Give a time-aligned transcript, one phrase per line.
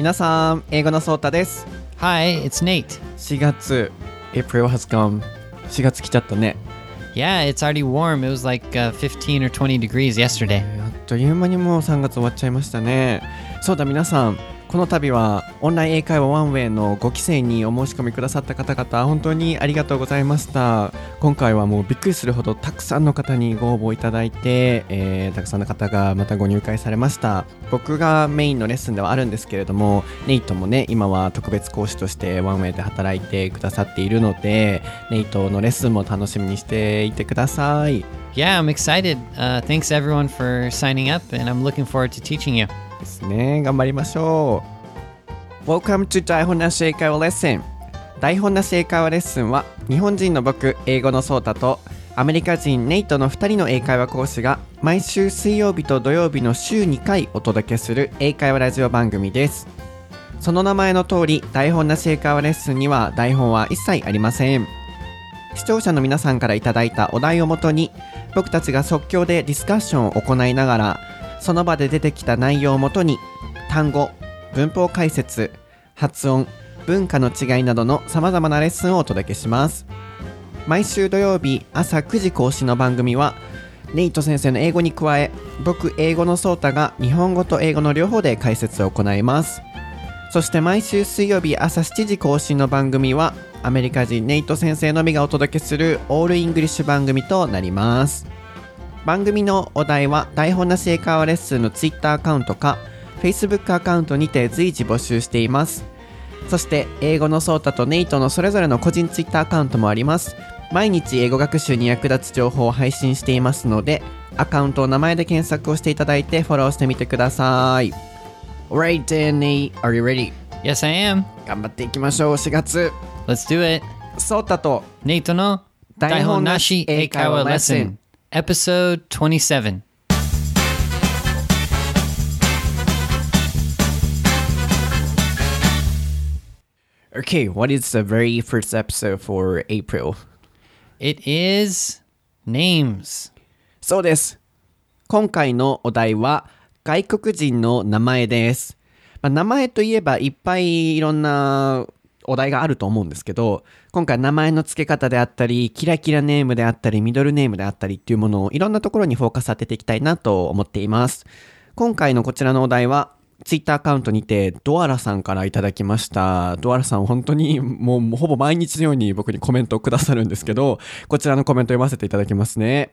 [0.00, 1.66] 皆さん英語のソータです
[1.98, 2.86] Hi, it's Nate.
[3.18, 3.92] 4月
[4.32, 5.20] April has gone
[5.68, 6.56] 4月来ちゃったね
[7.14, 8.24] Yeah, it's already warm.
[8.24, 10.62] It was like uh, 15 or 20 degrees yesterday.
[10.82, 13.22] あっという間にもう3月終わっちゃいましたね
[13.60, 14.38] そうだ皆さん
[14.70, 39.18] この度はオンライン英会話ワンウェイの5期生にお申し込みくださった方々本当にありがとうございました今回はもうびっくりするほどたくさんの方にご応募いただいて、えーたくさんの方がまたご入会されました僕がメインのレッスンではあるんですけれどもネイトもね今は特別講師としてワンウェイで働いてくださっているのでネイトのレッスンも楽しみにしていてください Yeah, I'm excited.
[39.36, 42.68] Uh, thanks everyone for signing up, and I'm looking forward to teaching you.
[43.00, 43.62] ですね。
[43.62, 44.62] 頑張りましょ
[45.66, 45.70] う。
[45.70, 47.62] Welcome to 台本なし英会話レッスン。
[48.20, 51.80] 台本なし英会話レッスンは日本人の僕英語のソータと
[52.16, 59.66] アメリカ人ネイトの2人の英会話講師が毎週水曜日と土曜日の週2回お届けする英会話ラジオ番組です。
[60.38, 64.66] その名前の通り台本なし英会話レッスンには台本は一切ありません。
[65.54, 67.90] 視聴者の皆さんからいいたお題をもとに
[68.34, 71.00] 僕たちが即興でディスカッションを行いながら
[71.40, 73.18] その場で出てきた内容をもとに
[73.70, 74.10] 単語
[74.54, 75.52] 文法解説
[75.94, 76.46] 発音
[76.86, 79.86] 文化の違いなどのさまざまなレッスンをお届けします。
[80.66, 83.34] 毎週土曜日朝9時更新の番組は
[83.94, 85.30] ネイト先生の英語に加え
[85.64, 89.62] 僕英語のソータが日本語と英語の両方で解説を行います。
[90.32, 98.39] そして毎週水曜日朝7時更新の番組はアメリカ人ネイト先生のみがお届けするオールイングリッシュ番組となります。
[99.06, 102.78] 番組のお題は台本なし英会話レッスンの Twitter アカウントか
[103.22, 105.84] Facebook アカウントにて随時募集しています
[106.48, 110.36] そして英語のソータとネイトのそれぞれの個人 Twitter アカウントもあります
[110.72, 114.02] 毎日英語学習に役立つ情報を配信していますので
[114.36, 117.92] アカウントを名前で検索をしていただいてフォローしてみてください
[118.70, 120.32] Alright Nate, are you ready?
[120.62, 121.24] Yes, I am.
[121.46, 122.92] 頑張っていきましょう4月
[123.26, 123.84] Let's do it.
[124.18, 125.62] ソータと Nate no
[125.98, 127.99] 台本なし英会話レッスン
[128.31, 129.83] Episode 27.
[137.17, 140.17] Okay, what is the very first episode for April?
[140.99, 142.01] It is
[142.45, 143.31] names.
[143.79, 144.37] そうです。
[145.07, 146.49] 今回のお題は
[146.83, 148.77] 外国人の名前です。
[149.21, 151.87] まあ、名前といえばいっぱいいろんな
[152.30, 161.26] お題があると思うんですけど、今回名前の付け方であったり、キラキラネームであったり、ミドルネームであったりっていうものをいろんなところにフォーカス当てていきたいなと思っています。
[161.74, 163.12] 今回のこちらのお題は、
[163.44, 166.56] ツイッターアカウントにてドアラさんからいただきました。
[166.58, 172.92] ドアラさん本当にもうほぼ毎日のように僕にコメントをくださるんですけど、こちらのコメント読ませていただきますね。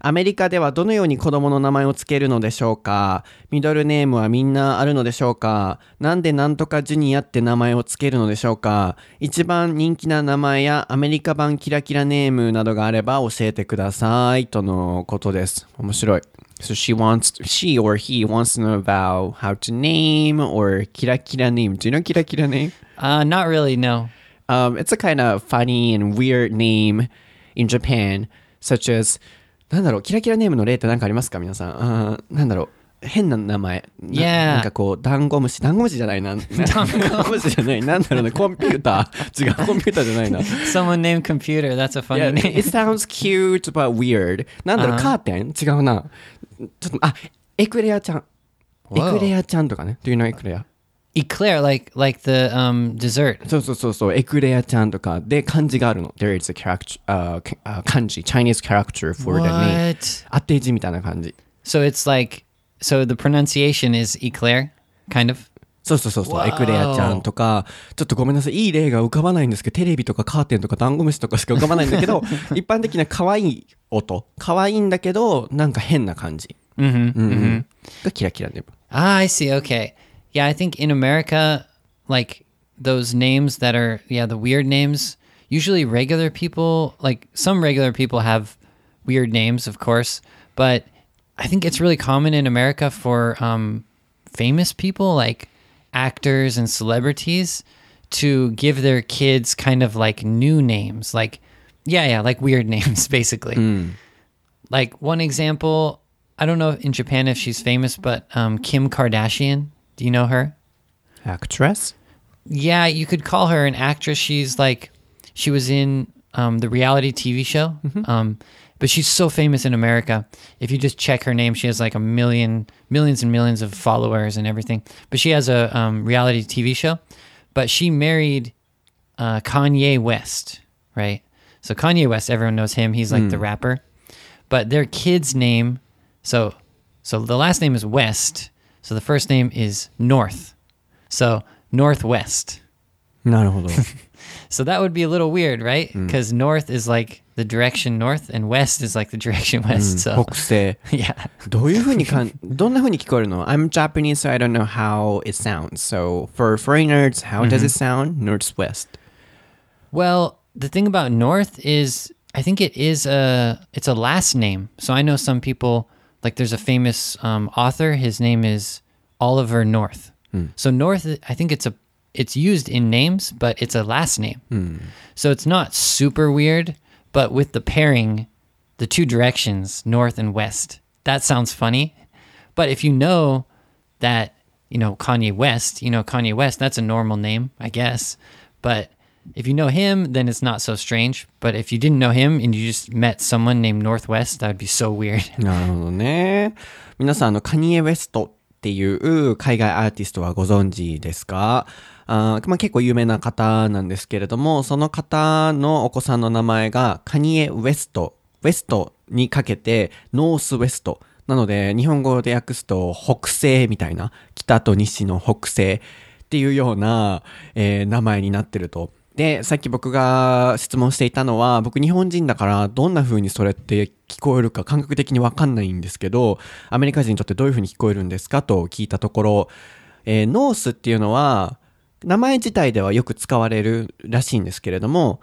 [0.00, 3.24] アメリカではどのように子供の名前を付けるのでしょうか？
[3.50, 5.80] ミドルネームはみんなあるのでしょうか？
[6.00, 8.96] なんでなんとかジュニアって名前を付けるのでしょうか？
[9.20, 14.46] 一番人気な名前やアメリカ版キラキラネームなどがあれば教えてください。
[14.46, 15.66] とのことです。
[15.78, 16.20] 面白い。
[16.60, 21.76] So she wants, she or he wants to know about how to name or キラキラ name.
[21.76, 22.72] Do you know キラキラ name?
[22.96, 24.08] Uh, not really, no.
[24.48, 27.08] Um, it's a kind of funny and weird name
[27.54, 28.26] in Japan,
[28.60, 29.20] such as
[29.70, 31.38] なんだろう、キラキラネームの例って何かありますか？
[31.38, 32.12] 皆さん。
[32.12, 32.70] あーなんだろ
[33.02, 33.88] う、変な名前。
[34.00, 35.60] な.なんかこう、ダンゴムシ。
[35.60, 36.36] ダンゴムシじゃないな。
[36.36, 36.42] ダン
[37.22, 37.80] ゴムシじゃない。
[37.82, 39.44] なんだろうね、コンピューター。
[39.46, 40.38] 違う、コンピューターじゃないな。
[40.40, 41.76] Someone named computer.
[41.76, 42.58] That's a funny Yeah, name.
[42.58, 44.46] it sounds cute but weird.
[44.64, 45.52] なんだろう、カーテン？
[45.60, 46.04] 違うな。
[46.80, 47.14] ちょっと、あ、
[47.58, 48.24] エクレアちゃん。
[48.96, 49.98] エ.クレアちゃんとかね。
[50.02, 50.64] Do you know エクレア？
[51.18, 52.48] エクレア、like, like the、
[53.48, 56.14] そうそうそうそう、エクレアちゃんとかで漢字があるの。
[57.06, 59.42] ああ、漢字、Chinese character for
[60.40, 61.34] テージみたいな感じ。
[61.64, 62.42] So it's イク
[65.82, 67.64] そうそうそう、エクレアちゃんとか、
[67.96, 72.22] ちょっとごめんなさい、いい例が浮かばないんですけど、テレビとかカーテンとかダンゴムシとかしか浮かばないんだけど、
[72.54, 76.54] 一般的な可愛い音、可愛いんだけど、なんか変な感じ。
[76.76, 77.66] うんうんうん。
[78.90, 79.50] I C.
[79.52, 79.60] O.
[79.60, 79.94] K.
[80.32, 81.66] Yeah, I think in America,
[82.06, 82.46] like
[82.76, 85.16] those names that are yeah the weird names.
[85.48, 88.56] Usually, regular people like some regular people have
[89.06, 90.20] weird names, of course,
[90.56, 90.84] but
[91.38, 93.84] I think it's really common in America for um,
[94.30, 95.48] famous people like
[95.94, 97.64] actors and celebrities
[98.10, 101.40] to give their kids kind of like new names, like
[101.84, 103.56] yeah, yeah, like weird names, basically.
[104.70, 106.02] Like one example,
[106.38, 109.68] I don't know in Japan if she's famous, but um, Kim Kardashian.
[109.98, 110.56] Do you know her?
[111.24, 111.94] actress?
[112.46, 114.16] Yeah, you could call her an actress.
[114.16, 114.90] She's like,
[115.34, 118.38] she was in um, the reality TV show, um,
[118.78, 120.26] but she's so famous in America.
[120.60, 123.74] If you just check her name, she has like a million, millions and millions of
[123.74, 124.82] followers and everything.
[125.10, 126.98] But she has a um, reality TV show.
[127.54, 128.52] But she married
[129.18, 130.60] uh, Kanye West,
[130.94, 131.22] right?
[131.60, 132.92] So Kanye West, everyone knows him.
[132.92, 133.80] He's like the rapper.
[134.48, 135.80] But their kid's name,
[136.22, 136.54] so
[137.02, 138.50] so the last name is West.
[138.81, 140.53] So the first name is North.
[141.09, 142.61] So Northwest.
[143.23, 143.69] なるほど。
[144.49, 145.91] So that would be a little weird, right?
[145.93, 149.99] Because north is like the direction north, and west is like the direction west.
[149.99, 150.77] So 北西。
[150.91, 151.15] yeah,
[151.49, 155.81] どういう風にかん、どんな風に聞こえるの ?I'm Japanese, so I don't know how it sounds.
[155.81, 158.19] So for foreigners, how does it sound?
[158.19, 158.87] Northwest.
[159.91, 164.69] Well, the thing about North is I think it is a it's a last name.
[164.77, 165.89] So I know some people
[166.22, 167.92] like there's a famous um, author.
[167.92, 168.80] His name is
[169.20, 170.10] Oliver North.
[170.56, 171.74] So North, I think it's a
[172.14, 174.40] it's used in names, but it's a last name.
[175.14, 176.76] So it's not super weird.
[177.12, 178.26] But with the pairing,
[178.76, 181.94] the two directions, north and west, that sounds funny.
[182.54, 183.46] But if you know
[184.00, 184.34] that
[184.68, 188.16] you know Kanye West, you know Kanye West, that's a normal name, I guess.
[188.60, 188.90] But
[189.34, 191.26] if you know him, then it's not so strange.
[191.40, 194.58] But if you didn't know him and you just met someone named Northwest, that would
[194.58, 195.22] be so weird.
[195.42, 196.54] なるほどね。
[196.98, 201.66] 皆さん、あの、カニエ・ウェストっていう海外アーティストはご存知ですか？
[202.10, 208.16] あまあ、結構有名な方なんですけれども、その方のお子さんの名前がカニエ・ウェスト。
[208.42, 211.00] ウェストにかけてノースウェスト。
[211.26, 215.82] なので、日本語で訳すと北西みたいな、北と西の北西
[216.24, 217.22] っていうような、
[217.54, 218.90] えー名前になってると。
[219.18, 226.38] で、さっき僕が質問していたのは、僕日本人だからどんな風にそれって聞こえるか感覚的にわかんないんですけど、
[226.70, 229.48] アメリカ人にとってどういう風に聞こえるんですかと聞いたところ、
[230.04, 231.58] えーノースっていうのは、
[232.04, 235.20] 名前自体ではよく使われるらしいんですけれども、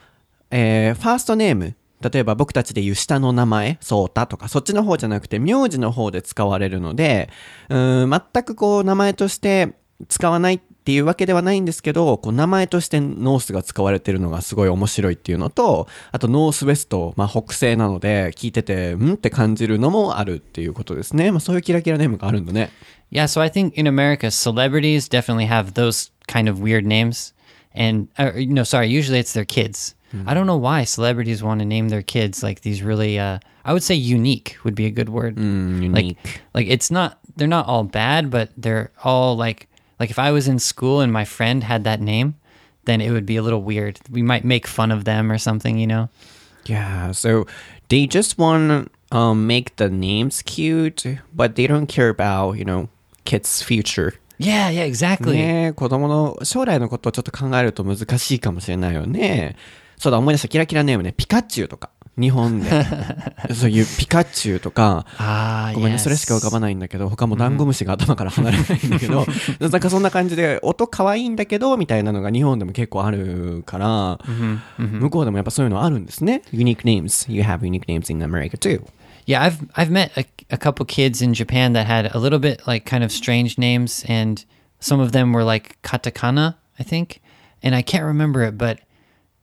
[0.52, 7.30] えーファーストネーム、例えば僕たちで言う下の名前、ソータとか、そっちの方じゃなくて、名字の方で使われるので、
[7.70, 9.78] うん全くこう、名前として
[10.10, 21.32] 使わないっていうわけではないんですけど、こう、名前としてノースが使われてるのがすごい面白いっていうのと、あと、ノースウェスト、まあ、北西なので、聞いてて、んって感じるのもあるっていうことですね。
[21.32, 22.70] まあ、そういうキラキラネームがあるんだね。
[23.12, 27.34] Yeah, so I think in America, celebrities definitely have those kind of weird names.
[27.74, 29.96] And, uh, no, sorry, usually it's their kids.
[30.28, 33.74] I don't know why celebrities want to name their kids like these really, uh, I
[33.74, 35.38] would say unique would be a good word.
[35.38, 35.92] unique.
[35.92, 39.68] Like, like it's not, they're not all bad, but they're all like,
[39.99, 42.35] like if I was in school and my friend had that name,
[42.85, 44.01] then it would be a little weird.
[44.11, 46.09] We might make fun of them or something, you know?
[46.65, 47.47] Yeah, so
[47.89, 51.05] they just want to um, make the names cute,
[51.35, 52.89] but they don't care about, you know,
[53.25, 54.15] kids' future.
[54.39, 55.33] Yeah, yeah, exactly.
[55.33, 59.57] ねえ子供の将来のことをちょっと考えると難しいかもしれないよね。
[59.99, 61.13] そうだ、思い出したキラキラネームね。
[61.13, 61.91] ピカチュウとか。
[62.18, 62.70] 日本で。
[63.54, 65.06] そういうピカチュウとか。
[65.18, 69.26] Ah, ごめんね.それしか浮かばないんだけど、他もダンゴムシが頭から離れないんだけど、
[69.60, 74.20] なんかそんな感じで、音可愛いんだけど、みたいなのが日本でも結構あるから、
[74.78, 76.42] 向こうでもやっぱそういうのあるんですね。
[76.54, 77.32] unique names.
[77.32, 78.86] You have unique names in America too.
[79.26, 82.62] Yeah, I've I've met a, a couple kids in Japan that had a little bit
[82.68, 84.46] like kind of strange names, and
[84.80, 87.22] some of them were like katakana, I think,
[87.64, 88.80] and I can't remember it, but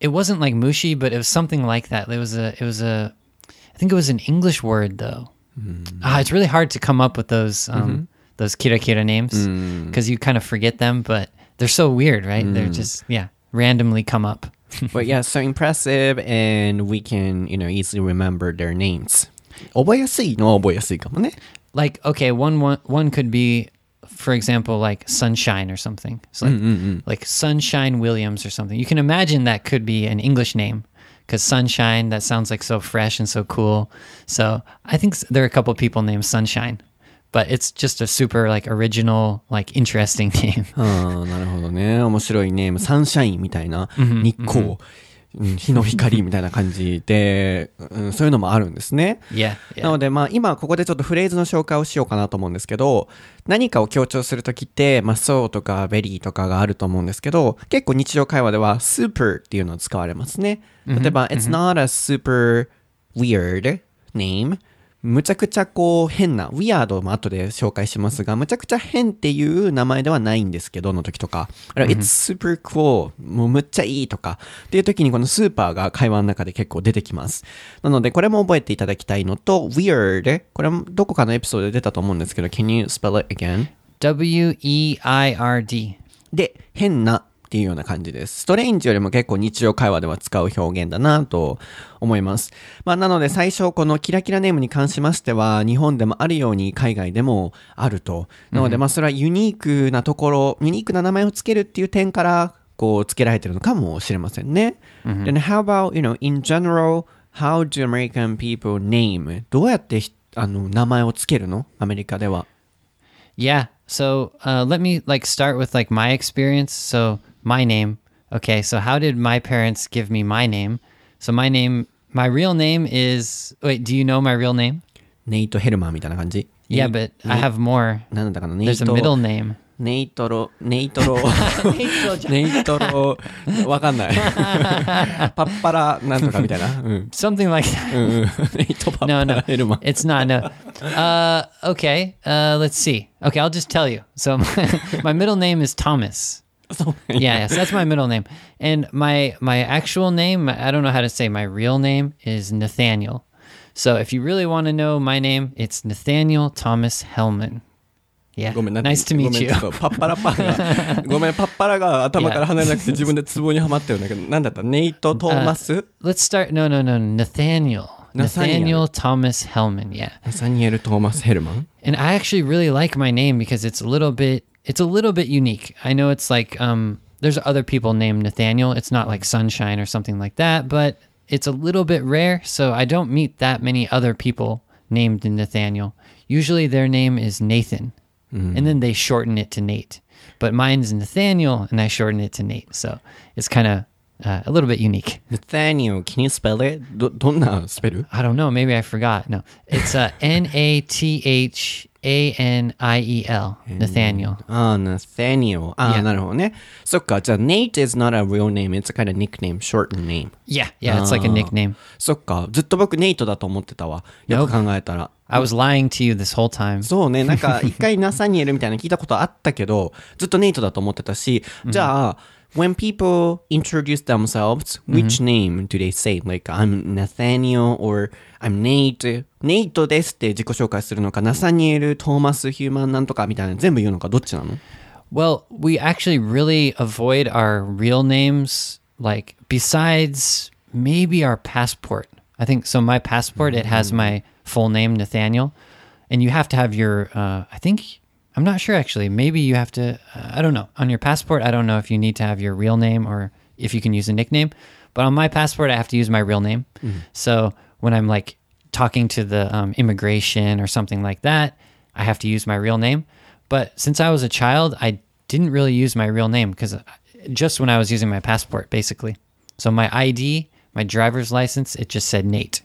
[0.03, 2.09] it wasn't like mushi, but it was something like that.
[2.09, 3.15] It was a it was a
[3.49, 5.31] I think it was an English word though.
[5.59, 6.01] Mm.
[6.03, 8.05] Ah, it's really hard to come up with those um, mm-hmm.
[8.37, 9.87] those kira kira names hmm.
[9.87, 10.11] because mm.
[10.11, 12.45] you kind of forget them, but they're so weird, right?
[12.45, 12.55] Mm.
[12.55, 12.73] They're hmm.
[12.73, 14.47] just yeah, randomly come up.
[14.93, 19.29] but yeah, so impressive, and we can you know easily remember their names.
[20.37, 20.59] No
[21.75, 23.69] Like okay, one one one could be
[24.08, 28.98] for example like sunshine or something so like, like sunshine williams or something you can
[28.98, 30.84] imagine that could be an english name
[31.26, 33.90] because sunshine that sounds like so fresh and so cool
[34.26, 36.80] so i think s- there are a couple people named sunshine
[37.34, 40.82] but it's just a super like original like interesting name あ
[41.24, 42.02] あ、なるほどね。
[42.02, 42.80] 面白いネーム。
[42.80, 43.90] サンシャインみたいな。
[43.98, 44.60] 日光。
[44.66, 44.78] うん
[45.35, 49.21] 日の光みたいな感じで、うん、そういうのもあるんですね。
[49.31, 49.83] yeah, な yeah.
[49.85, 53.09] ので、まあ、今ここでちょっとフレーズの紹介をしようかなと思うんですけど、
[53.47, 60.63] 何かを強調するときって、まあ、そうとか、ベリーとかがあると思うんですけど、結構日常会話では、super っていうのを使われますね。
[60.87, 62.69] 例えば、it's not a super
[63.17, 63.81] weird
[64.15, 64.59] name.
[65.03, 71.49] むちゃくちゃこう変な、weird も後で紹介しますが、むちゃくちゃ変っていう名前ではないんですけど、の時とか。
[71.75, 73.11] あれは it's super cool.
[73.21, 74.39] もうむっちゃいいとか。
[74.67, 77.45] っていう時にこのスーパーが会話の中で結構出てきます。
[77.83, 80.43] なので、これも覚えていただきたいのと、weird。
[80.53, 83.67] これもどこかのエピソードで出たと思うんですけど、can you spell it again?
[83.99, 85.97] w-e-i-r-d
[86.33, 88.41] で、変なっっていうような感じです。
[88.41, 91.59] ストレンジよりも結構日常会話では使う表現だなと
[92.01, 92.51] 思います。
[92.87, 98.27] まあ、なので最初このキラキラネームに関しましては、日本でもあるように海外でもあると。
[98.53, 104.77] なので、まあ、それはユニークなところ、ユニークな名前をつけるっていう点から、こう、つけられてるのかもしれませんね。
[105.05, 107.05] Then how about, you know, in general,
[107.35, 109.45] how do American people name?
[109.51, 111.67] どうやってひあの名前をつけるの？
[111.79, 112.47] アメリカでは。
[113.37, 113.69] Yeah.
[113.87, 116.73] So uh, let me like start with like my experience.
[116.73, 117.98] So my name.
[118.32, 118.62] Okay.
[118.62, 120.80] So how did my parents give me my name?
[121.20, 123.56] So my name, my real name is.
[123.62, 124.82] Wait, do you know my real name?
[125.26, 128.00] ネイト・ヘルマンみたいな感じ Yeah, but I have more.
[128.12, 129.56] なんだかなネイ There's a ト middle name.
[129.80, 131.18] ネイトロネイトロ
[132.32, 133.16] ネイトロ
[133.68, 137.96] わかんないパッパラなんとかみたいな、うん、 Something like that.
[137.96, 140.26] うんうんネイトパッパ No, ラ no, ヘルマン it's not.
[140.26, 140.50] No.
[140.82, 142.16] Uh, okay.
[142.26, 143.10] Uh, let's see.
[143.22, 144.02] Okay, I'll just tell you.
[144.16, 144.46] So my,
[145.04, 146.44] my middle name is Thomas.
[146.72, 148.26] そう Yeah, yes, that's my middle name.
[148.60, 152.52] And my my actual name, I don't know how to say my real name is
[152.54, 153.24] Nathaniel.
[153.74, 157.62] So if you really want to know my name, it's Nathaniel Thomas Hellman.
[158.36, 158.54] Yeah.
[158.54, 159.50] ごめんなんて nice to meet ごめん you.
[159.50, 166.52] ちょっとパッパラパンがごめんパッパラが頭から離れなくて自分でツボにはまってるんだけどなんだったネイト・トーマス Let's start.
[166.52, 166.98] No, no, no.
[166.98, 167.88] Nathaniel.
[168.14, 168.86] Nathaniel.
[168.86, 169.90] Nathaniel Thomas Hellman.
[169.92, 170.12] Yeah.
[170.26, 174.86] ナサニエル・トーマス・ヘルマン And I actually really like my name because it's a little bit it's a
[174.86, 175.76] little bit unique.
[175.84, 178.72] I know it's like um there's other people named Nathaniel.
[178.74, 182.74] It's not like Sunshine or something like that, but it's a little bit rare, so
[182.74, 185.94] I don't meet that many other people named Nathaniel.
[186.28, 187.92] Usually their name is Nathan.
[188.32, 190.02] And then they shorten it to Nate.
[190.38, 192.76] But mine's Nathaniel and I shorten it to Nate.
[192.76, 193.00] So
[193.36, 193.86] it's kind of
[194.24, 195.22] uh, a little bit unique.
[195.32, 196.82] ナサニエル can you spell it?
[196.92, 198.52] どどんなスペル I don't know.
[198.52, 199.30] Maybe I forgot.
[199.30, 203.55] No, it's uh, N A T H A N I E L.
[203.67, 204.37] Nathaniel.
[204.49, 205.69] ああ、ナサニエル。
[205.69, 206.03] ああ、Yeah.
[206.03, 206.53] なるほどね。
[206.85, 208.71] そっか、じゃあ、Nate is not a real name.
[208.77, 210.31] It's a kind of nickname, shortened name.
[210.47, 211.01] Yeah, yeah.
[211.01, 211.75] It's like a nickname.
[211.99, 214.05] そっか、ずっと僕ネイトだと思ってたわ。
[214.27, 215.11] よく考えたら。
[215.29, 216.83] I was lying to you this whole time.
[216.83, 222.19] そうね、なんか一回ナサニエルみたいなの聞いたことあったけど、ずっとネイトだと思ってたし、じゃあ、
[222.56, 226.22] when people introduce themselves, which name do they say?
[226.24, 228.10] Like, I'm Nathaniel or
[228.42, 229.26] I'm Nate.
[229.42, 234.58] ネイトですって自己紹介するのか、ナサニエル、トーマス、ヒューマンなんとかみたいなの全部言うのか、どっちなの
[235.14, 242.10] Well, we actually really avoid our real names, like besides maybe our passport.
[242.38, 242.82] I think so.
[242.82, 245.54] My passport it has my full name Nathaniel,
[246.10, 247.10] and you have to have your.
[247.14, 248.01] Uh, I think
[248.37, 249.09] I'm not sure actually.
[249.09, 249.99] Maybe you have to.
[250.15, 251.43] Uh, I don't know on your passport.
[251.43, 253.93] I don't know if you need to have your real name or if you can
[253.95, 254.51] use a nickname.
[254.95, 256.65] But on my passport, I have to use my real name.
[257.13, 258.37] So when I'm like
[258.73, 261.59] talking to the um, immigration or something like that,
[261.95, 263.05] I have to use my real name.
[263.49, 266.77] But since I was a child, I didn't really use my real name because
[267.33, 269.17] just when I was using my passport, basically.
[269.59, 272.63] So my ID, my driver's license, it just said Nate.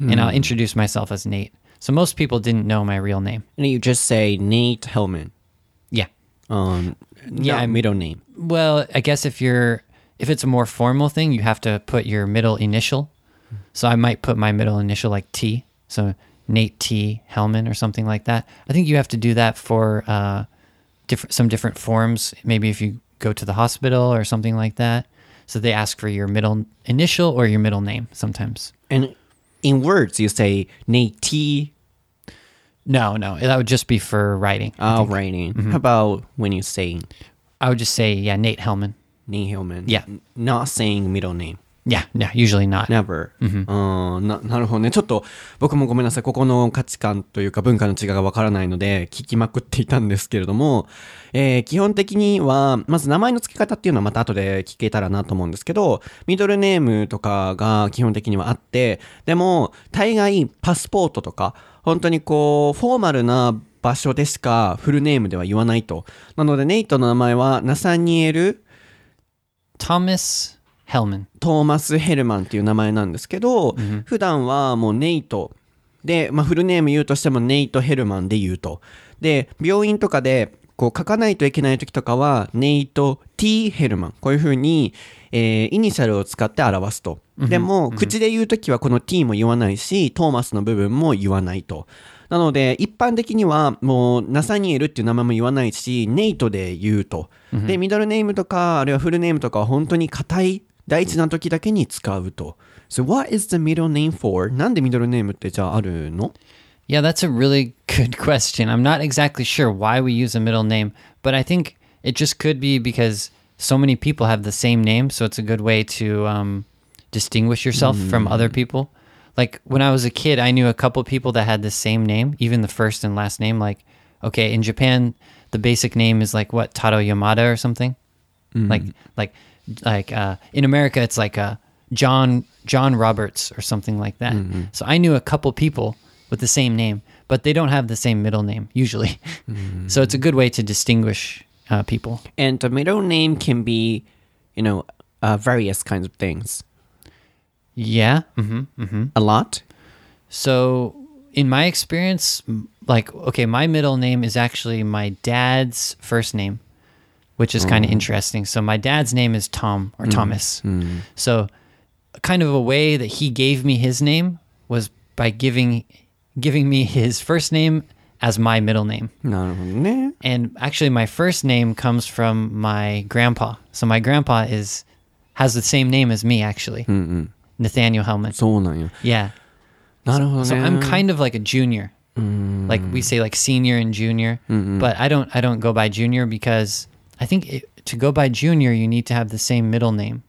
[0.00, 1.54] And I'll introduce myself as Nate.
[1.84, 3.42] So most people didn't know my real name.
[3.58, 5.32] And you just say Nate Hellman.
[5.90, 6.06] Yeah.
[6.48, 6.96] Um,
[7.30, 8.22] Yeah, middle name.
[8.38, 9.82] Well, I guess if you're
[10.18, 13.10] if it's a more formal thing, you have to put your middle initial.
[13.74, 15.66] So I might put my middle initial like T.
[15.88, 16.14] So
[16.48, 18.48] Nate T Hellman or something like that.
[18.66, 20.44] I think you have to do that for uh,
[21.06, 22.32] different some different forms.
[22.44, 25.06] Maybe if you go to the hospital or something like that.
[25.44, 28.72] So they ask for your middle initial or your middle name sometimes.
[28.88, 29.14] And
[29.62, 31.73] in words, you say Nate.
[32.86, 34.72] No, no, that would just be for writing.
[34.78, 35.54] Oh, writing.
[35.70, 37.00] How about when you say
[37.60, 38.94] I would just say yeah, Nate Hellman.
[39.26, 39.84] Nate Hellman?
[39.86, 40.04] Yeah.
[40.36, 41.58] Not saying middle name.
[41.86, 42.88] Yeah, yeah, usually not.
[42.88, 43.32] Never.
[43.40, 44.90] うんななるほどね。
[44.90, 45.22] ちょっと
[45.58, 46.22] 僕もごめんなさい。
[46.22, 50.86] ここの価値観というか文化の違いがわからないので聞きまくっていたんですけれども、
[51.34, 66.06] えー基本的には、まず名前の付け方っていうのはまた後で聞けたらなと思うんですけど、ミドルネームとかが基本的にはあって、でも大概パスポートとか、本当にこう、フォーマルな場所でしかフルネームでは言わないと。
[66.36, 68.64] なのでネイトの名前はナサニエル・
[69.78, 71.24] Thomas Hellman.
[71.40, 73.76] トーマス・ヘルマンっていう名前なんですけど、
[74.06, 75.52] 普段はもうネイト
[76.04, 78.80] で、まあ、フルネーム言うとしてもネイト・ヘルマンで言うと。
[79.20, 84.14] で、病院とかでこう書かないといけない時とかは、ネイト・ T・ ヘルマン。
[84.20, 84.92] こういうふうに、
[85.32, 87.20] えーイニシャルを使って表すと。
[87.38, 91.86] でも、口で言う時はこの T も言わないし、トーマスの部分も言わないと。
[92.28, 97.30] なので、一般的にはもう、ナサニエルっていう名前も言わないし、ネイトで言うと。
[97.66, 102.56] で、ミドルネームとか、あるいはフルネームとかは本当に硬い、大事な時だけに使うと。
[102.90, 104.52] So what is the middle name for?
[104.52, 106.32] なんでミドルネームってじゃああるの？
[106.86, 108.68] Yeah, that's a really good question.
[108.68, 112.38] I'm not exactly sure why we use a middle name, but I think it just
[112.38, 115.84] could be because so many people have the same name, so it's a good way
[115.84, 116.64] to um,
[117.10, 118.90] distinguish yourself from other people.
[119.36, 122.04] Like when I was a kid, I knew a couple people that had the same
[122.04, 123.58] name, even the first and last name.
[123.58, 123.78] Like,
[124.22, 125.14] okay, in Japan,
[125.50, 127.96] the basic name is like what Taro Yamada or something.
[128.68, 128.82] Like,
[129.16, 129.34] like,
[129.84, 131.56] like uh, in America, it's like uh,
[131.92, 134.34] John John Roberts or something like that.
[134.72, 135.96] So I knew a couple people
[136.34, 139.18] with the same name, but they don't have the same middle name usually.
[139.86, 142.20] so it's a good way to distinguish uh, people.
[142.36, 144.02] And the middle name can be,
[144.56, 144.84] you know,
[145.22, 146.64] uh, various kinds of things.
[147.76, 148.22] Yeah.
[148.36, 149.62] hmm hmm A lot.
[150.28, 150.94] So,
[151.32, 152.42] in my experience,
[152.86, 156.58] like, okay, my middle name is actually my dad's first name,
[157.36, 158.44] which is kind of interesting.
[158.44, 160.62] So, my dad's name is Tom or Thomas.
[161.14, 161.46] So,
[162.22, 164.38] kind of a way that he gave me his name
[164.68, 165.84] was by giving
[166.38, 167.84] giving me his first name
[168.20, 169.10] as my middle name.
[170.22, 173.56] And actually, my first name comes from my grandpa.
[173.72, 174.84] So my grandpa is
[175.34, 176.84] has the same name as me actually.
[177.58, 178.34] Nathaniel Hellman.
[178.34, 178.46] So
[179.02, 179.30] Yeah.
[180.44, 181.92] So, so I'm kind of like a junior.
[182.68, 184.38] Like we say like senior and junior,
[184.78, 186.86] but I don't I don't go by junior because
[187.20, 190.22] I think it, to go by junior you need to have the same middle name.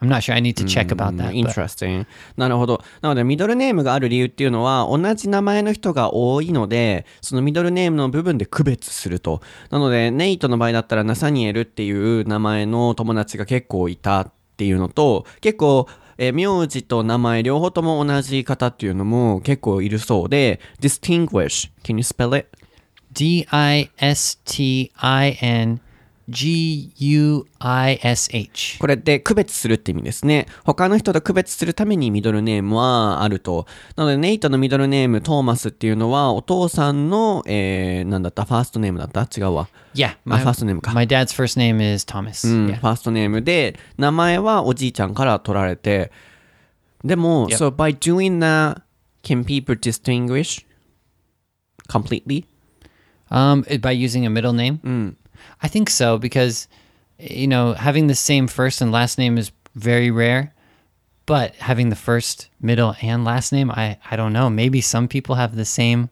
[0.00, 0.34] I'm not sure.
[0.34, 1.32] I need to check about that.
[1.32, 2.06] Interesting.
[2.36, 2.82] なるほど。
[3.02, 9.42] なので、ミドルネームがある理由っていうのは、同じ名前の人が多いので、そのミドルネームの部分で区別すると。
[9.70, 21.70] なので、ネイトの場合だったら、ナサニエルっていう名前の友達が結構いたっていうのと、結構、えー名字と名前両方とも同じ方っていうのも結構いるそうで、distinguish.
[21.82, 22.48] Can you spell it?
[23.12, 23.46] D
[26.32, 28.78] I S T I N G U I S H.
[28.78, 30.46] これで区別するって意味ですね。
[30.64, 33.66] 他の人と区別するためにミドルネームはあると。
[33.96, 38.44] なので、ネイトのミドルネーム、トーマスっていうのは、お父さんの、えー、なんだった？
[38.44, 39.22] ファーストネームだった？
[39.22, 39.68] 違うわ。
[39.94, 40.92] Yeah, あ、my, ファーストネームか。
[40.92, 42.48] my dad's first name is Thomas.
[42.48, 46.12] うん.ファーストネームで、名前はおじいちゃんから取られて、
[47.04, 47.56] でも、Yep.
[47.56, 48.82] so by doing that,
[49.22, 50.64] can people distinguish
[51.88, 52.44] completely?
[53.30, 55.16] Um, by using a middle name?
[55.61, 56.67] I think so because,
[57.19, 60.53] you know, having the same first and last name is very rare.
[61.25, 64.47] But having the first, middle, and last name, I, I don't know.
[64.49, 66.09] Maybe some people have the same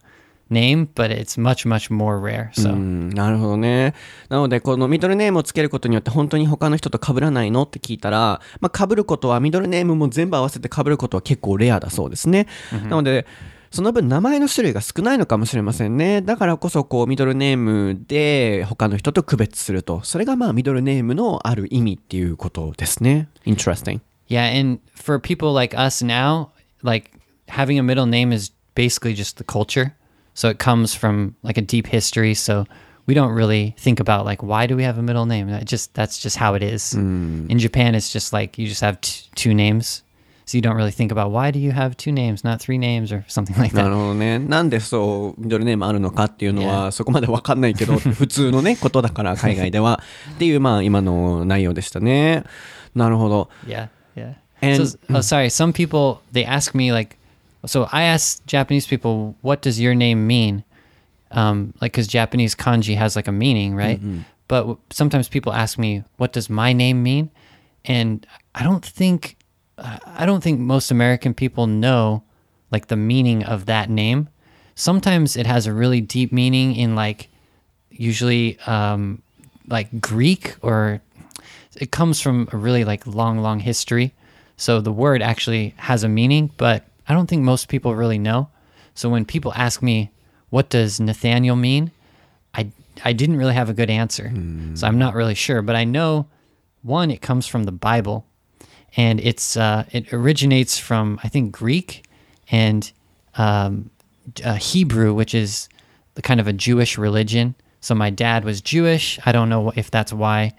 [0.50, 2.52] name, but it's much, much more rare.
[2.54, 3.94] So うんなるほどね。
[4.30, 12.48] なので、このミドルネームをつけることによって本当に他の人と被らないのって聞いたら、まあ被ることは、ミドルネームも全部合わせて被ることは結構レアだそうですね。
[12.72, 13.28] なので、
[13.71, 16.23] その分名前の種類が少ないのかもしれませんね。
[16.23, 20.01] だからこそ、こう、ミドルネームで他の人と区別すると。
[20.05, 23.29] それがまあ、ミドルネームのある意味っていうことですね。
[23.45, 24.01] Interesting.
[24.29, 26.49] Yeah, and for people like us now,
[26.83, 27.11] like
[27.49, 29.95] having a middle name is basically just the culture.
[30.35, 32.35] So it comes from like a deep history.
[32.35, 32.67] So
[33.07, 35.51] we don't really think about like why do we have a middle name?
[35.51, 36.95] That just that's just how it is.
[37.49, 40.03] In Japan, it's just like you just have two names.
[40.48, 43.14] So you don't really think about why do you have two names, not three names
[43.14, 43.90] or something like な that.
[43.90, 44.40] るほどね。
[44.40, 50.02] なんでそう、ミドルネームあるのかっていうのは、そこまでわかんないけど、普通のね、ことだから、海外では。
[50.34, 52.44] っていう、まあ、今の内容でしたね。
[52.94, 53.50] なるほど。
[53.66, 54.34] Yeah, yeah.
[54.62, 55.50] And- so, oh, sorry.
[55.50, 57.16] Some people they ask me like,
[57.66, 60.64] so I ask Japanese people, "What does your name mean?"
[61.32, 64.00] Um, like because Japanese kanji has like a meaning, right?
[64.50, 67.30] But w- sometimes people ask me, "What does my name mean?"
[67.86, 69.37] And I don't think,
[69.79, 72.23] I don't think most American people know
[72.71, 74.29] like the meaning of that name.
[74.75, 77.29] Sometimes it has a really deep meaning in like,
[77.91, 79.23] usually um,
[79.69, 81.01] like Greek or
[81.77, 84.15] it comes from a really like long long history.
[84.57, 88.49] So the word actually has a meaning but i don't think most people really know.
[88.95, 90.11] So when people ask me
[90.51, 91.91] what does nathaniel mean?
[92.55, 92.71] I
[93.05, 94.31] i didn't really have a good answer.
[94.75, 96.27] So i'm not really sure but i know
[96.83, 98.25] one it comes from the bible
[98.96, 102.04] and it's uh, it originates from i think greek
[102.52, 102.92] and
[103.38, 103.90] um,
[104.44, 105.70] uh, hebrew which is
[106.16, 109.90] the kind of a jewish religion so my dad was jewish i don't know if
[109.92, 110.54] that's why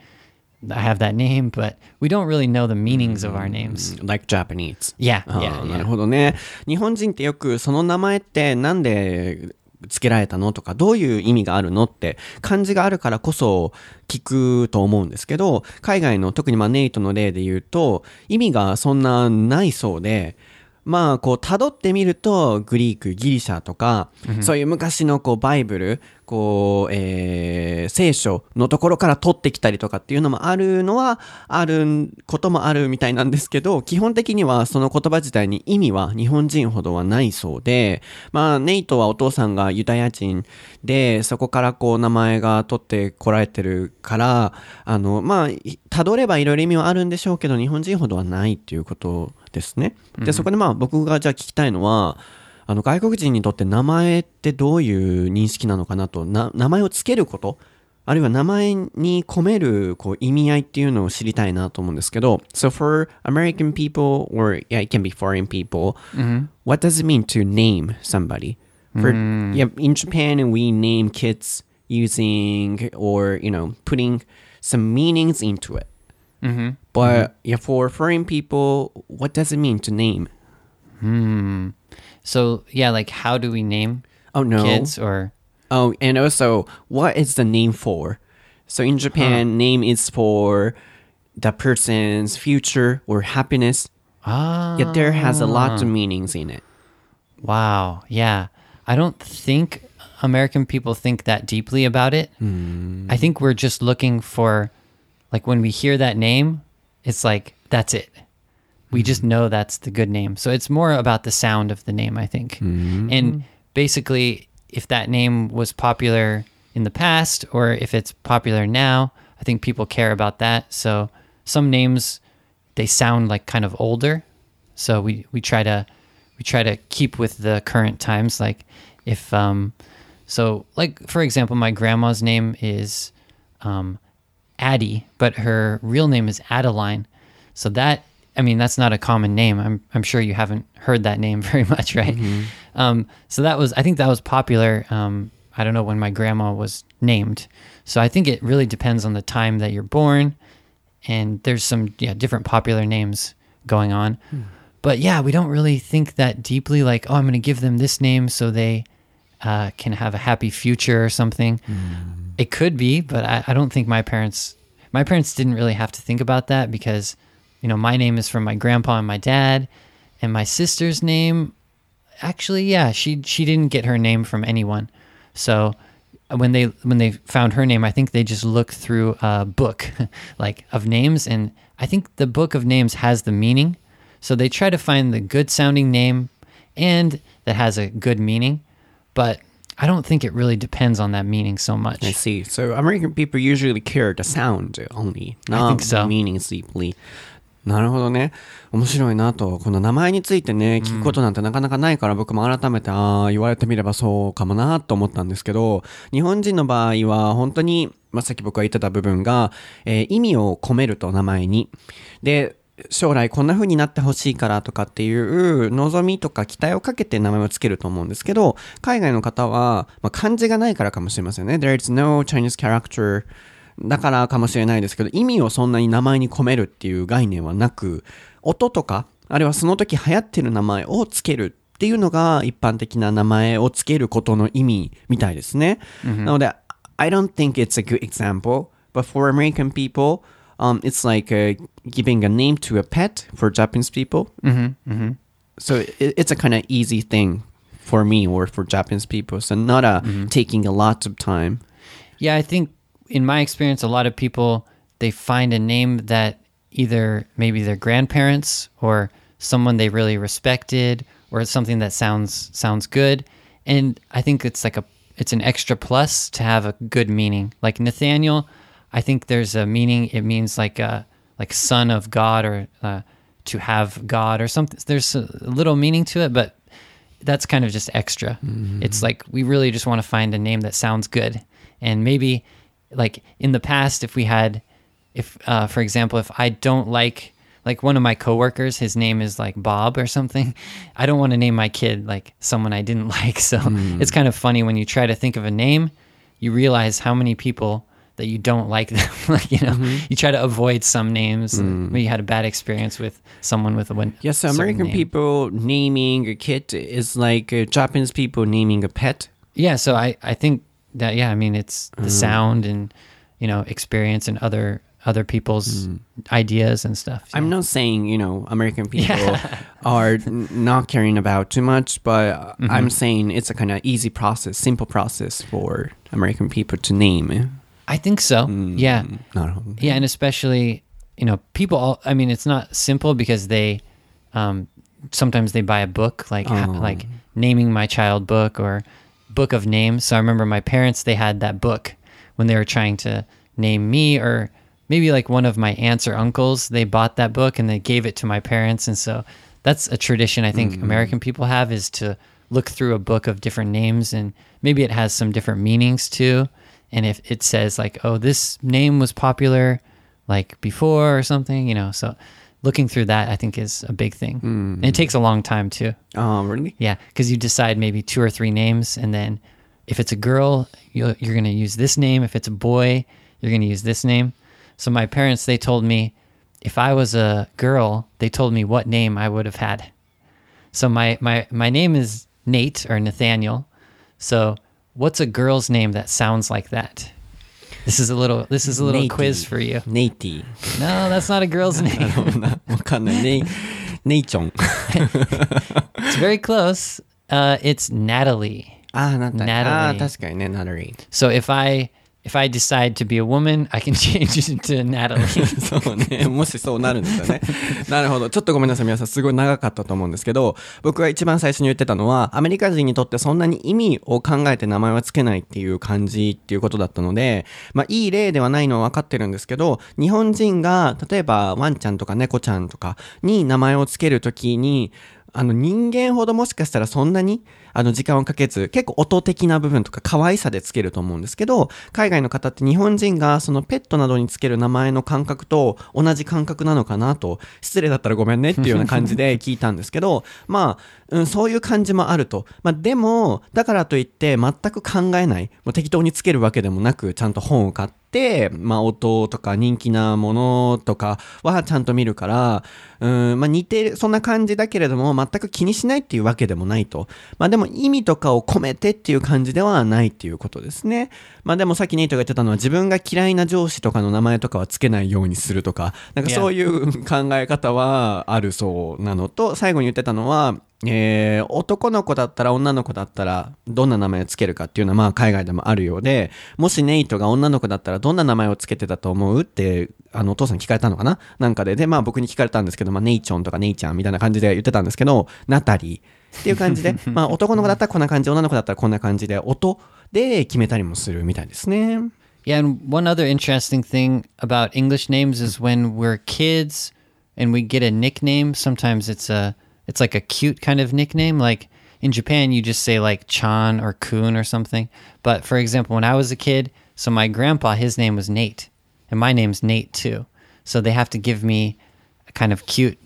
[0.70, 4.02] I have that name, but we don't really know the meanings of our names.
[4.02, 4.94] like Japanese.
[4.96, 5.78] Yeah, あ yeah, ーな yeah.
[5.80, 6.34] るほどね。
[6.66, 9.54] 日本人ってよくその名前ってなんで
[9.87, 13.71] 付けられたのとかどういう意味があるのって漢字があるからこそ
[14.07, 14.21] 聞
[14.63, 20.35] くと思うんですけど海外の特にまあネイトの例で言うと意味がそんなないそうで
[20.85, 24.09] まあこう辿ってみるとグリークギリシャとか、
[24.41, 40.45] そういう昔のこうバイブルこう、えー聖書のところから取ってきたりとかっていうのもあるのは、あることもあるみたいなんですけど、基本的にはその言葉自体に意味は日本人ほどはないそうで、まあ、ネイトはお父さんがユダヤ人
[40.83, 44.53] で、そこからこう名前が取ってこられてるから、
[44.85, 45.47] あの、まあ、
[45.89, 49.95] 辿ればいろいろ意味はあるんでしょうけど、日本人ほどはないっていうことですね。
[50.17, 52.17] で、そこでまあ僕がじゃあ聞きたいのは、
[52.69, 57.57] あの外国人にとって名前ってどういう認識なのかなとな名前をつけること
[58.05, 65.97] あるいは名前に込めるこう意味合いっていうのを知りたいなと思うんですけど So for American people or yeah it can be foreign people
[66.63, 68.57] what does it mean to name somebody
[69.01, 69.09] for
[69.55, 74.21] yeah in Japan we name kids using or you know putting
[74.61, 75.87] some meanings into it
[76.93, 80.29] but yeah for foreign people what does it mean to name
[82.29, 84.03] So yeah, like how do we name
[84.35, 85.33] oh no kids or
[85.71, 88.19] Oh, and also, what is the name for?
[88.65, 90.73] So in Japan, name is for
[91.37, 93.89] the person's future or happiness.
[94.25, 96.63] ah Yet there has a lot of meanings in it.
[97.41, 98.01] Wow.
[98.09, 98.47] Yeah.
[98.87, 99.85] I don't think
[100.21, 102.29] American people think that deeply about it.
[102.41, 104.71] I think we're just looking for,
[105.31, 106.61] like, when we hear that name,
[107.05, 108.09] it's like, that's it.
[108.91, 110.35] We just know that's the good name.
[110.35, 112.59] So it's more about the sound of the name, I think.
[113.11, 119.11] And basically, if that name was popular in the past or if it's popular now,
[119.39, 120.73] I think people care about that.
[120.73, 121.09] So
[121.45, 122.19] some names,
[122.75, 124.23] they sound like kind of older.
[124.75, 125.85] So we, we try to
[126.37, 128.39] we try to keep with the current times.
[128.39, 128.65] Like
[129.05, 129.73] if um,
[130.25, 133.11] so like for example, my grandma's name is
[133.61, 133.99] um,
[134.57, 137.07] Addie, but her real name is Adeline.
[137.53, 138.05] So that
[138.39, 139.59] I mean that's not a common name.
[139.59, 142.17] I'm I'm sure you haven't heard that name very much, right?
[142.73, 144.85] Um, so that was I think that was popular.
[144.89, 147.47] Um, I don't know when my grandma was named.
[147.83, 150.35] So I think it really depends on the time that you're born,
[151.05, 153.35] and there's some yeah different popular names
[153.67, 154.17] going on.
[154.81, 156.81] But yeah, we don't really think that deeply.
[156.81, 158.85] Like, oh, I'm going to give them this name so they
[159.41, 161.59] uh, can have a happy future or something.
[162.37, 164.55] It could be, but I, I don't think my parents
[164.93, 167.17] my parents didn't really have to think about that because
[167.61, 169.67] you know my name is from my grandpa and my dad,
[170.21, 171.53] and my sister's name
[172.21, 174.89] actually yeah she she didn't get her name from anyone,
[175.33, 175.73] so
[176.35, 179.91] when they when they found her name, I think they just looked through a book
[180.37, 183.77] like of names, and I think the book of names has the meaning.
[184.21, 186.27] So they try to find the good sounding name
[186.75, 188.61] and that has a good meaning,
[189.13, 189.39] but
[189.77, 192.03] I don't think it really depends on that meaning so much.
[192.03, 192.43] I see.
[192.43, 196.01] So American people usually care the sound only, not think so.
[196.01, 196.95] the meaning deeply.
[197.65, 198.31] なるほどね。
[198.71, 199.59] 面白いなと。
[199.59, 209.51] この名前についてね、聞くことなんてなかなかないから、僕も改めて、ああ、言われてみればそうかもなと思ったんですけど、日本人の場合は本当に、まあ、さっき僕が言ってた部分が、
[209.85, 211.69] えー意味を込めると名前に。
[212.23, 212.55] で、
[212.89, 221.55] 将来こんな風になってほしいからとかっていう望みとか期待をかけて名前をつけると思うんですけど、海外の方は、まあ、漢字がないからかもしれませんね。
[221.55, 223.25] There is no Chinese character
[223.81, 228.03] だからかもしれないですけど、意味をそんなに名前に込めるっていう概念はなく、
[228.41, 235.79] 音とか、あるいはその時流行ってる名前をつけるっていうのが一般的な名前をつけることの意味みたいですね。
[236.25, 236.53] なので、
[236.97, 240.23] I don't think it's a good example, but for American people,
[240.57, 241.55] um, it's like uh,
[241.89, 244.31] giving a name to a pet for Japanese people.
[245.57, 247.43] So it, it's a kind of easy thing
[247.79, 249.39] for me or for Japanese people.
[249.39, 251.59] So not a taking a lot of time.
[252.17, 252.69] Yeah, I think
[253.09, 254.67] in my experience, a lot of people
[254.99, 256.41] they find a name that
[256.71, 262.87] either maybe their grandparents or someone they really respected or it's something that sounds sounds
[262.87, 263.25] good,
[263.65, 264.83] and I think it's like a
[265.17, 267.53] it's an extra plus to have a good meaning.
[267.61, 268.47] Like Nathaniel,
[268.93, 270.07] I think there's a meaning.
[270.07, 271.05] It means like a
[271.37, 273.01] like son of God or uh,
[273.45, 274.79] to have God or something.
[274.87, 276.57] There's a little meaning to it, but
[277.21, 278.39] that's kind of just extra.
[278.83, 281.41] It's like we really just want to find a name that sounds good.
[281.81, 282.43] And maybe
[282.91, 284.61] like in the past if we had
[285.13, 287.33] if uh, for example if I don't like
[287.65, 290.55] like one of my coworkers his name is like Bob or something,
[290.95, 293.39] I don't want to name my kid like someone I didn't like.
[293.39, 293.59] So
[293.99, 295.91] it's kind of funny when you try to think of a name,
[296.39, 299.09] you realize how many people that you don't like them.
[299.27, 299.75] like, you know,
[300.09, 301.59] you try to avoid some names.
[301.61, 304.13] Maybe you had a bad experience with someone with a one.
[304.21, 304.93] Yes, certain American name.
[304.93, 309.29] people naming a kid is like uh, Japanese people naming a pet.
[309.53, 312.11] Yeah, so I I think that yeah i mean it's the mm.
[312.11, 312.93] sound and
[313.39, 315.99] you know experience and other other people's mm.
[316.31, 319.59] ideas and stuff i'm not saying you know american people yeah.
[319.85, 320.17] are
[320.51, 322.71] not caring about too much but mm -hmm.
[322.71, 327.49] i'm saying it's a kind of easy process simple process for american people to name
[327.87, 328.77] i think so mm.
[328.77, 329.03] yeah
[329.79, 330.83] yeah and especially
[331.17, 333.79] you know people all, i mean it's not simple because they
[334.33, 334.67] um,
[335.11, 336.71] sometimes they buy a book like oh.
[336.71, 338.81] like naming my child book or
[339.29, 340.05] book of names.
[340.05, 341.95] So I remember my parents they had that book
[342.35, 343.25] when they were trying to
[343.57, 344.49] name me or
[344.87, 346.69] maybe like one of my aunts or uncles.
[346.69, 349.23] They bought that book and they gave it to my parents, and so
[349.63, 350.83] that's a tradition I think mm-hmm.
[350.83, 352.17] American people have is to
[352.49, 356.49] look through a book of different names and maybe it has some different meanings too.
[356.91, 359.79] And if it says like, oh, this name was popular
[360.27, 362.15] like before or something, you know, so
[362.61, 364.39] looking through that I think is a big thing.
[364.43, 365.93] And it takes a long time too.
[366.15, 366.75] Oh, really?
[366.77, 369.39] Yeah, because you decide maybe two or three names, and then
[369.87, 372.23] if it's a girl, you're, you're going to use this name.
[372.23, 373.05] If it's a boy,
[373.39, 374.33] you're going to use this name.
[374.77, 376.13] So my parents, they told me
[376.61, 379.91] if I was a girl, they told me what name I would have had.
[380.71, 383.65] So my my my name is Nate or Nathaniel.
[384.17, 384.55] So
[384.93, 387.11] what's a girl's name that sounds like that?
[387.88, 389.10] This is a little this is a little Natey.
[389.10, 389.82] quiz for you.
[389.86, 390.44] ネイティ。
[390.80, 392.58] No, that's not a girl's name.
[392.66, 393.22] わかんない。
[393.22, 393.42] ネイ、
[394.04, 394.52] ネイチョン。
[395.98, 397.02] it's very close.
[397.28, 398.64] Uh, it's Natalie.
[398.92, 399.44] ああ、なんだ。
[399.44, 401.08] Natalie ああ、確かにね、ナタリー。
[401.10, 401.90] So if I
[402.29, 405.25] if I decide to be a woman, I can change it to Natalie.
[405.81, 406.27] そうね。
[406.27, 407.41] もしそうなるんですよね。
[407.89, 408.29] なるほど。
[408.29, 408.85] ちょっとごめんなさい。
[408.85, 424.91] 皆さん、すごい長かったと思うんですけど、僕が一番最初に言ってたのは、アメリカ人にとってそんなに意味を考えて名前はつけないっていう感じっていうことだったので、まあ、いい例ではないのは分かってるんですけど、日本人が、例えば、ワンちゃんとか猫ちゃんとかに名前をつけるときに、
[425.33, 440.77] あの人間ほどもしかしたらそんなにあの時間をかけず結構音的な部分とか可愛さでつけると思うんですけど海外の方って日本人がそのペットなどにつける名前の感覚と同じ感覚なのかなと失礼だったらごめんねっていうような感じで 聞いたんですけどま
[441.11, 452.63] あ、うん、そういう感じもあると、まあ、でもだからといって全く考えないもう適当につけるわけでもなくちゃんと本を買って、まあ、音とか人気なものとかはちゃんと見るから、
[452.99, 457.07] うん、まあ、似てる、そんな感じだけれども、全く気にしないっていうわけでもないと。
[457.37, 461.11] まあ、でも意味とかを込めてっていう感じではないっていうことですね。
[461.43, 481.19] まあ、でもさっきネイトが言ってたのは、自分が嫌いな上司とかの名前とかはつけないようにするとか、なんか.そういう考え方はあるそうなのと、最後に言ってたのは、えー男の子だったら女の子だったらどんな名前をつけるかっていうのはまあ海外でもあるようでもしネイトが女の子だったらどんな名前をつけてたと思うってあのお父さんに聞かれたのかな？
[481.37, 489.80] なんかででまあ僕に聞かれたんですけど、まあ、ネイチョンとかネイちゃんみたいな感じで言ってたんですけどナタリーっていう感じでまあ男の子だったらこんな感じ女の子だったらこんな感じで音
[490.12, 492.10] で決めたりもするみたいですね
[492.44, 496.92] Yeah, and one other interesting thing about English names is when we're kids
[497.38, 501.38] and we get a nickname, sometimes it's a it's like a cute kind of nickname.
[501.38, 501.68] Like
[502.02, 504.90] in Japan you just say like Chan or Kun or something.
[505.22, 508.68] But for example, when I was a kid, so my grandpa his name was Nate
[509.10, 510.26] and my name's Nate too.
[510.64, 511.78] So they have to give me
[512.28, 512.98] a kind of cute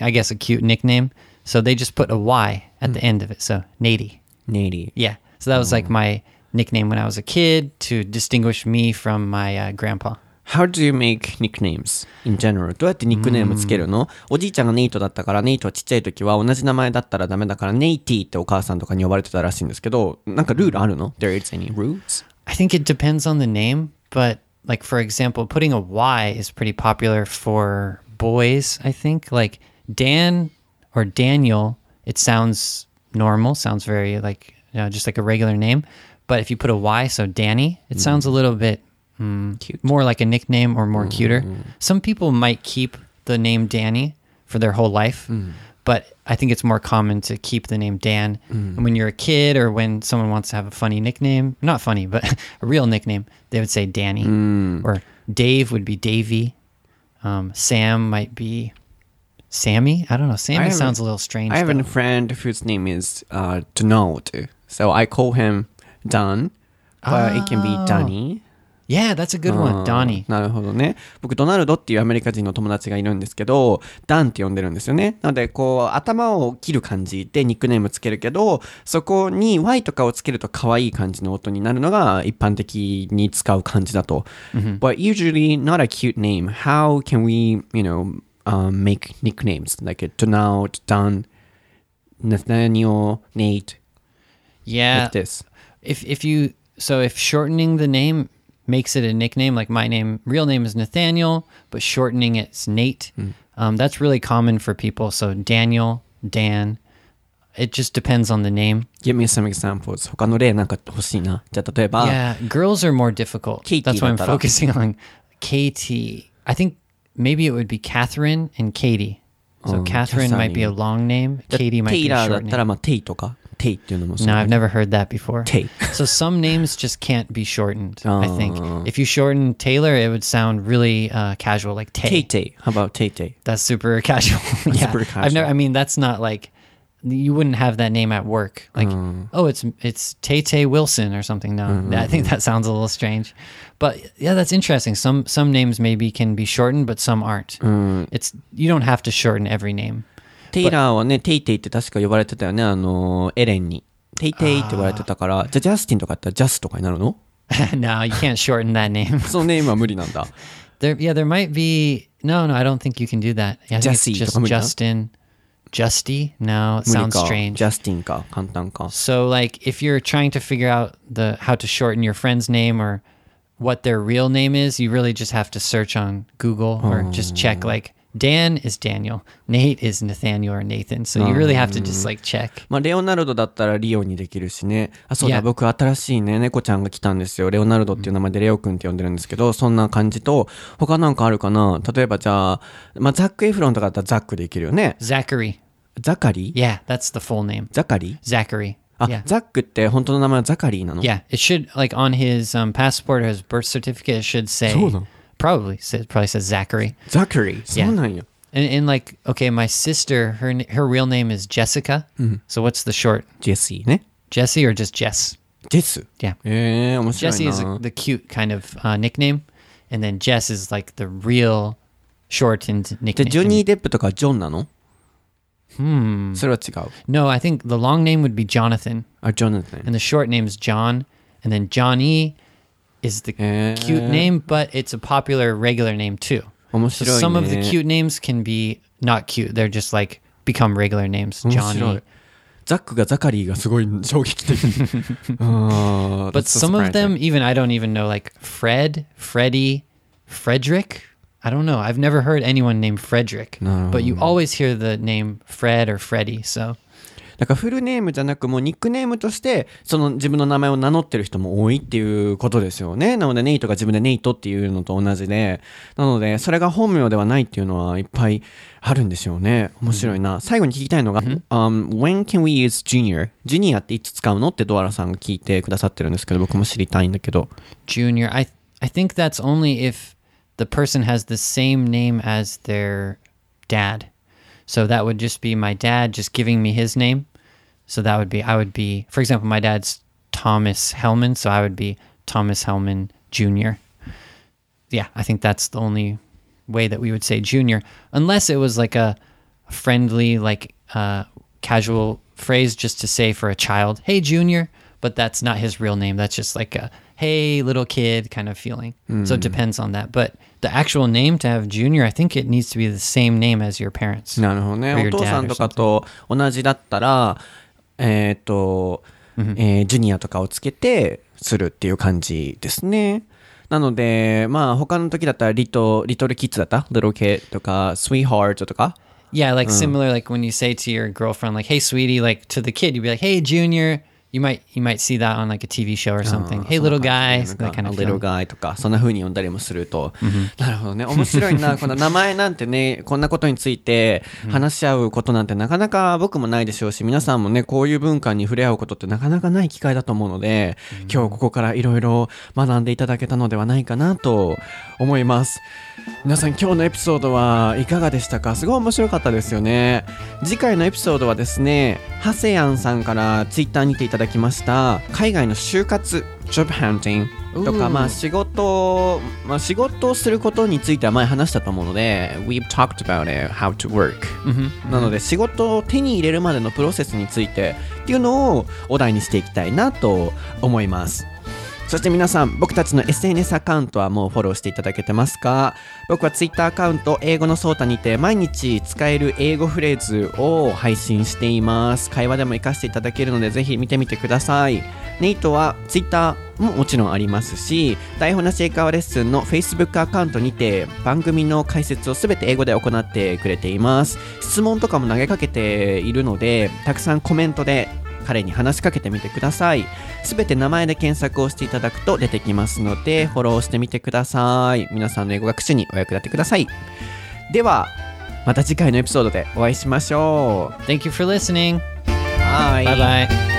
[0.00, 1.10] I guess a cute nickname.
[1.43, 3.05] So they just put a Y at the hmm.
[3.05, 3.41] end of it.
[3.41, 4.19] So Nady.
[4.47, 4.91] Nady.
[4.95, 5.15] Yeah.
[5.39, 5.91] So that was like oh.
[5.91, 6.21] my
[6.53, 10.15] nickname when I was a kid to distinguish me from my uh, grandpa.
[10.43, 12.73] How do you make nicknames in general?
[12.73, 22.25] どうやってニックネームつけるの、おじいちゃんがネイトだったから、ネイトはちっちゃい時は同じ名前だったらダメだから、ネイティってお母さんとかに呼ばれてたらしいんですけど、なんかルールあるの ?There is any rules?
[22.45, 26.51] I think it depends on the name, but like for example, putting a Y is
[26.51, 29.31] pretty popular for boys, I think.
[29.31, 29.59] Like
[29.93, 30.49] Dan
[30.95, 35.85] or Daniel, it sounds normal, sounds very like you know, just like a regular name.
[36.27, 37.99] But if you put a Y, so Danny, it mm.
[37.99, 38.81] sounds a little bit
[39.19, 39.83] mm, Cute.
[39.83, 41.11] more like a nickname or more mm.
[41.11, 41.43] cuter.
[41.79, 45.51] Some people might keep the name Danny for their whole life, mm.
[45.83, 48.39] but I think it's more common to keep the name Dan.
[48.49, 51.81] And when you're a kid or when someone wants to have a funny nickname, not
[51.81, 52.23] funny, but
[52.61, 54.23] a real nickname, they would say Danny.
[54.85, 55.01] Or
[55.31, 56.55] Dave would be Davy.
[57.23, 58.73] Um, Sam might be
[59.51, 60.05] Sammy.
[60.09, 60.37] I don't know.
[60.37, 61.51] Sammy have a- sounds a little strange.
[61.53, 61.83] I have a though.
[61.83, 64.31] friend whose name is uh, Donald.
[64.67, 65.67] So I call him
[66.07, 66.51] Don,
[67.03, 68.41] but it can be Danny.
[68.87, 69.83] yeah, that's a good one.
[69.85, 70.25] Donnie.
[70.29, 70.95] なるほどね。
[71.21, 75.17] 僕、ドナルドっていうアメリカ人の友達がいるんですけど、ダンって呼んでるんですよね。
[75.21, 84.25] なので、こう、頭を切る感じでニックネームつけるけど、そこに Y とかをつけると可愛い感じの音になるのが一般的に使う感じだと。
[84.53, 86.49] But usually not a cute name.
[86.49, 91.26] How can we, you know, um, make nicknames like Donald, Don,
[92.22, 93.76] Nathaniel, Nate,
[94.64, 95.02] Yeah.
[95.04, 95.42] like this?
[95.82, 98.28] if if you so if shortening the name
[98.66, 99.54] makes it a nickname.
[99.54, 103.12] Like my name, real name is Nathaniel, but shortening it's Nate.
[103.56, 105.10] Um, that's really common for people.
[105.10, 106.78] So Daniel, Dan.
[107.56, 108.86] It just depends on the name.
[109.02, 110.10] Give me some examples.
[110.10, 111.42] 他の例なんか欲しいな。
[111.52, 113.62] じゃあ例えば、 Yeah, girls are more difficult.
[113.62, 114.38] Katie That's why I'm だったら。
[114.38, 114.94] focusing on
[115.40, 116.30] Katie.
[116.44, 116.74] I think
[117.16, 119.22] maybe it would be Catherine and Katie.
[119.66, 120.76] So Oh, Catherine might be a Catherine.
[120.78, 121.42] long name.
[121.48, 122.66] じゃあ Katie might テ be イ a ラーだ short ったら、 name.
[122.68, 125.42] まあ、テイとか、テイっていうのもそう No, I've never heard that before.
[125.44, 125.68] Tay.
[125.92, 128.00] so some names just can't be shortened.
[128.04, 128.84] I think Oh.
[128.86, 132.16] if you shorten Taylor, it would sound really uh, casual, like テ Tay.
[132.18, 132.54] イテイ。
[132.60, 134.38] How about テイテイ That's super casual.
[134.72, 135.46] yeah, super I've never.
[135.46, 135.46] casual.
[135.48, 136.52] I mean, that's not like
[137.02, 138.68] you wouldn't have that name at work.
[138.74, 138.88] Like,
[139.32, 141.54] oh, it's it's Tay Tay Wilson or something.
[141.54, 143.34] No, I think that sounds a little strange.
[143.78, 144.94] But yeah, that's interesting.
[144.94, 147.58] Some some names maybe can be shortened, but some aren't.
[148.12, 150.04] It's you don't have to shorten every name.
[150.52, 153.84] テイラーはね、テイテイって確か呼ばれてたよね、あの、エレンに。
[154.16, 157.18] テイテイって呼ばれてたから、じゃあジャスティンとかだったらジャスとかになるの
[157.76, 159.20] no, you can't shorten that name.
[159.20, 160.26] そ のネームは無理なんだ。
[160.80, 162.08] There, yeah, there might be.
[162.22, 163.58] No, no, I don't think you can do that.
[163.68, 164.58] Yeah, I think it's Jesse just とか無理な？
[164.60, 165.08] Justin,
[165.72, 166.32] Justy.
[166.40, 167.26] No, it 無理 sounds か。
[167.26, 167.54] strange.
[167.54, 168.24] ジャスティンか。
[168.30, 168.88] 簡単か。
[168.90, 172.80] So, like, if you're trying to figure out the how to shorten your friend's name
[172.80, 173.02] or
[173.58, 177.34] what their real name is, you really just have to search on Google or just
[177.34, 177.64] check.
[177.64, 181.05] Like, Dan is Daniel, Nate is Nathaniel or Nathan.
[181.05, 182.51] So you really have to just like check.
[182.69, 184.91] まあ、レオナルドだったらリオにできるしね。
[185.07, 185.41] あ、そうだ、Yeah.
[185.41, 187.49] 僕新しいね、猫ちゃんが来たんですよ。
[187.49, 190.47] レオナルドっていう名前でレオくんって呼んでるんですけど、そんな感じと、
[190.77, 192.61] 他なんかあるかな例えばじゃあ、
[192.95, 194.97] まあ、ザック・エフロンとかだったらザックでいけるよね。
[194.99, 195.59] Zachary.
[195.99, 197.67] ザカリ Yeah, that's the full name.
[197.71, 198.75] ザカリ Zachary.
[198.97, 199.21] あ、Yeah.
[199.25, 204.17] ザックって本当の名前はザカリーなの Yeah, it should like on his um, passport or his birth certificate.
[204.17, 205.07] It should say そうなの？
[205.41, 206.95] probably says probably says Zachary.
[207.09, 207.63] Zachary.
[207.73, 207.89] Yeah.
[208.53, 212.05] And, and, like, okay, my sister, her her real name is Jessica.
[212.19, 212.35] Mm-hmm.
[212.47, 213.25] So what's the short?
[213.39, 214.01] Jessie, ne?
[214.65, 215.37] Or just Jess?
[215.69, 215.97] Jess.
[216.19, 216.33] Yeah.
[216.43, 219.43] Jesse Jessie is a, the cute kind of uh, nickname,
[219.89, 221.77] and then Jess is like the real
[222.29, 223.29] shortened nickname.
[223.29, 224.67] ジョニー・デップとかジョンなの
[225.77, 226.35] Hmm.
[226.35, 226.91] それは違う。
[227.07, 229.05] No, I think the long name would be Jonathan.
[229.21, 229.79] Ah, Jonathan.
[229.85, 231.05] And the short name is John,
[231.43, 232.35] and then Johnny
[233.02, 233.74] is the Eh.
[233.76, 236.42] cute name, but it's a popular regular name too.
[236.72, 237.26] 面 So 白いね。
[237.26, 241.46] some of the cute names can be not cute; they're just like become regular names.
[241.46, 241.98] 面白 Johnny.
[241.98, 242.02] い。
[242.66, 244.54] ザックがザカリーがすごい衝撃的。
[245.38, 246.92] あー But that's so some of surprising.
[246.92, 249.84] them, even I don't even know, like Fred, Freddie,
[250.26, 251.02] Frederick.
[251.42, 251.78] I don't know.
[251.78, 253.58] I've never heard anyone named Frederick.
[253.60, 253.88] No.
[253.92, 256.42] But you always hear the name Fred or Freddie.
[256.42, 256.76] So
[257.41, 263.17] だからフルネームじゃなくもうニックネームとしてその自分の名前を名乗ってる人も多いっていうことですよね。
[263.17, 265.59] なのでネイトが自分でネイトっていうのと同じで。
[265.95, 268.43] なのでそれが本名ではないっていうのはいっぱい
[268.79, 269.71] あるんでしょうね。
[269.81, 270.39] 面白いな。
[270.39, 273.31] 最後に聞きたいのが、um, When can we use junior?
[273.45, 277.49] ジュニアっていつ使うのってドアラさんが聞いてくださってるんですけど僕も知りたいんだけど。
[277.87, 278.45] junior, I
[278.81, 280.15] I think that's only if
[280.57, 283.17] the person has the same name as their
[283.67, 284.11] dad.
[284.67, 287.25] So that would just be my dad just giving me his name.
[287.90, 290.00] So that would be I would be, for example, my dad's
[290.32, 293.78] Thomas Hellman, so I would be Thomas Hellman Jr.
[294.90, 296.18] Yeah, I think that's the only
[296.68, 299.16] way that we would say junior, unless it was like a
[299.70, 301.24] friendly, like uh,
[301.60, 304.68] casual phrase just to say for a child, "Hey, junior,"
[305.00, 306.16] but that's not his real name.
[306.16, 308.94] That's just like a "Hey, little kid" kind of feeling.
[309.24, 310.12] So it depends on that.
[310.12, 313.38] But the actual name to have junior, I think it needs to be the same
[313.38, 314.38] name as your parents.
[314.40, 314.94] なるほどね。
[314.94, 317.40] Or your お父さ dad ん or とかと同じだったら、
[318.01, 319.03] えっ、と、
[319.37, 323.23] えージュニアとかをつけてするっていう感じですね。
[323.69, 328.95] なので、まあ他の時だったらリト、リトルキッズだった ?little kid とか、sweetheart とか。
[329.31, 332.71] Yeah, like similar, like when you say to your girlfriend, like "Hey, sweetie," like to the
[332.73, 334.01] kid, you'd be like, "Hey, junior."
[334.33, 336.63] You might you might see that on like a TV show or something.
[336.63, 340.13] hey, little guy, that か kind of little guy とか、そんな風に呼んだりもすると。
[340.57, 341.05] なるほどね。
[341.05, 341.75] 面白いな。
[341.77, 350.77] この名前なんてね、こんなことについて話し合うことなんてなかなか僕もないでしょうし、皆さんもね、こういう文化に触れ合うことってなかなかない機会だと思うので、
[351.11, 354.57] 今日ここからいろいろ学んでいただけたのではないかなと
[354.99, 355.59] 思います。
[356.23, 358.55] 皆さん今日のエピソードはいかがでしたか？
[358.55, 360.05] すごい面白かったですよね。
[360.43, 374.15] 次回のエピソードはですね、ハセヤンさんからツイッターにていただきました、海外の就活、job hunting とか、うーまあ仕事、まあ仕事をすることについては前話したと思うので、we've talked about it, how to work、
[374.89, 381.25] なので仕事を手に入れるまでのプロセスについてっていうのをお題にしていきたいなと思います。
[381.91, 385.75] そして皆さん、僕たちの SNS アカウントはもうフォローしていただけてますか？
[386.07, 392.09] 僕は Twitter アカウント、英語のソータにて毎日使える英語フレーズを配信しています。
[392.09, 394.81] 会話でも活かしていただけるのでぜひ見てみてください。
[395.19, 407.89] ネイトは Twitter ももちろんありますし台本なし英会話レッスンの Facebook アカウントにて番組の解説をすべて英語で行ってくれています質問とかも投げかけているのでたくさんコメントで
[408.21, 409.85] 彼に話しかけてみてください。
[410.23, 414.87] すべて名前で検索をしていただくと出てきますのでフォローしてみてください。
[414.91, 416.67] 皆さんの英語学習にお役立てください。
[417.51, 417.87] では
[418.45, 420.81] また次回のエピソードでお会いしましょう。
[420.83, 421.79] Thank you for listening.
[422.39, 423.27] はい Bye.
[423.27, 423.50] Bye.